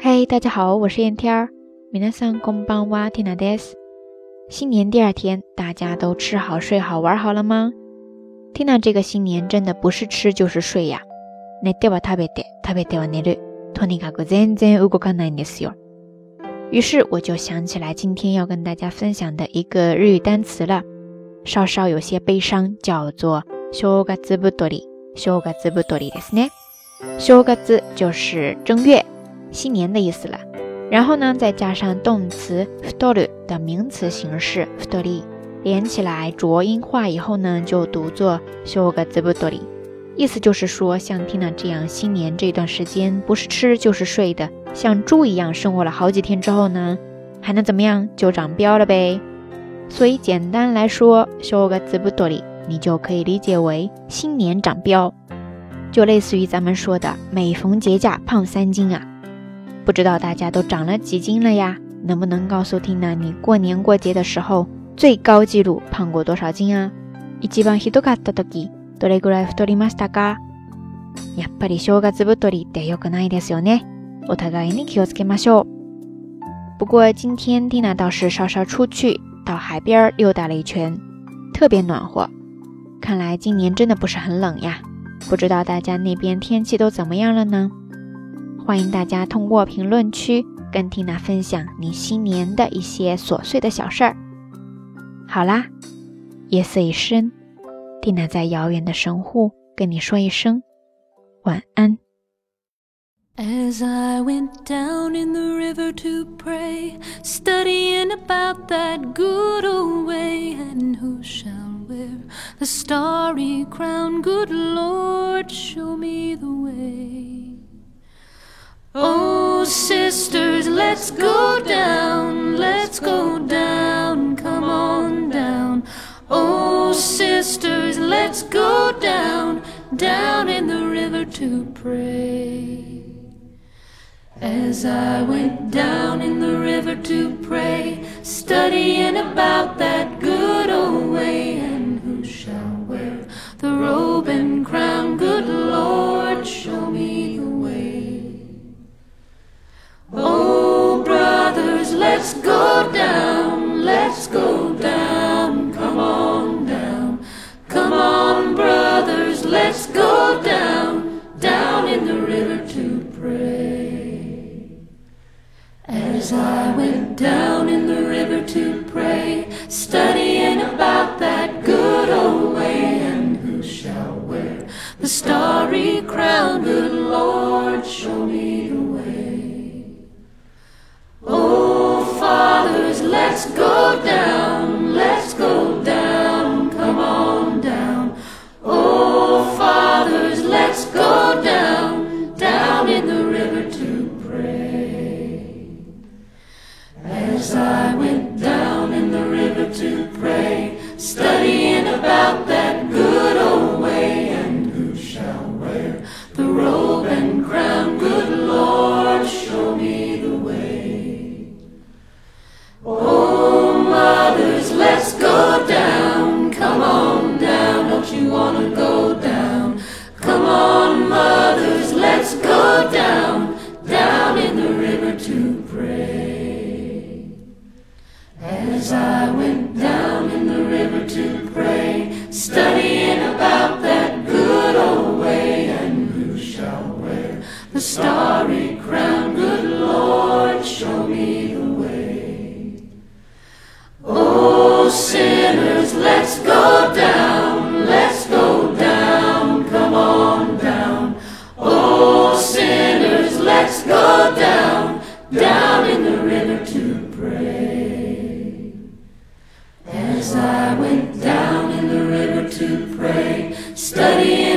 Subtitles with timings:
[0.00, 1.48] 嘿，大家好，我是燕天儿。
[1.92, 3.74] 皆さんこんばんは、ティナです。
[4.48, 7.72] 新年第二天，大家都吃好、睡好、玩好了吗？
[8.54, 11.02] Tina 这个新年真的不是吃就是睡呀。
[11.62, 13.38] 寝ては食べて、食べては寝る。
[13.74, 15.74] とにかく全然動かないんですよ。
[16.70, 20.82] 于是我就想起来今天要跟大家分享的一个日语单词了，
[21.44, 23.42] 稍稍有些悲伤，叫做
[23.72, 24.16] 正月
[24.50, 24.82] 太り。
[25.14, 26.50] 正月太りですね。
[27.18, 29.04] 正月就是正月。
[29.51, 30.39] 新年的意思了，
[30.89, 35.21] 然后呢，再加上动词 futoru 的名词形式 futori，
[35.63, 39.59] 连起来浊音化以后呢，就读作 shogazubutori，
[40.15, 46.97] 意思就是说，像 Tina 这样新年这段时间不是吃就是睡的，像猪一样生活了好几天之后呢，
[47.41, 48.09] 还能怎么样？
[48.15, 49.19] 就长膘了呗。
[49.89, 55.11] 所以简单来说，shogazubutori 你就可以理解为新年长膘，
[55.91, 59.05] 就类似于咱们说的每逢节假胖三斤啊。
[59.84, 61.76] 不知道大家都长了几斤了呀？
[62.04, 66.90] 能不能告诉缇娜，你过年过节的时候最高纪录胖过多少斤啊？
[67.40, 70.36] 一番ひどかった時どれぐらい太りましたか？
[71.36, 73.84] やっぱり正月太りって良くないですよね。
[74.28, 75.66] お互いに気をつけましょう。
[76.78, 80.98] 不过今天缇娜倒是稍稍出去到海边溜达了一圈，
[81.54, 82.28] 特别暖和。
[83.00, 84.80] 看来今年真的不是很冷呀。
[85.28, 87.70] 不知道大家那边天气都怎么样了呢？
[88.71, 94.15] 欢迎大家通过评论区跟缇娜分享你新年的一些琐碎的小事儿。
[95.27, 95.65] 好啦，
[96.47, 97.33] 夜色已深，
[98.01, 100.63] 蒂娜在遥远的神户跟你说一声
[101.43, 101.97] 晚安。
[118.93, 125.85] Oh, sisters, let's go down, let's go down, come on down.
[126.29, 129.63] Oh, sisters, let's go down,
[129.95, 133.05] down in the river to pray.
[134.41, 140.00] As I went down in the river to pray, studying about that
[165.85, 172.99] As I went down in the river to pray, studying about that good old way,
[172.99, 174.67] and who shall wear
[174.99, 178.70] the starry crown, good Lord, show me
[201.01, 208.29] studying about that good old way, and who shall wear the robe and crown, good
[208.29, 211.53] Lord, show me the way.
[212.85, 216.53] Oh, mothers, let's go down.
[216.53, 219.81] Come on down, don't you wanna go down?
[220.17, 223.57] Come on, mothers, let's go down,
[223.87, 227.31] down in the river to pray.
[228.39, 229.20] As I
[246.31, 251.19] Let's go down, let's go down, come on down.
[251.57, 258.71] Oh, sinners, let's go down, down in the river to pray.
[259.87, 264.50] As I went down in the river to pray, studying.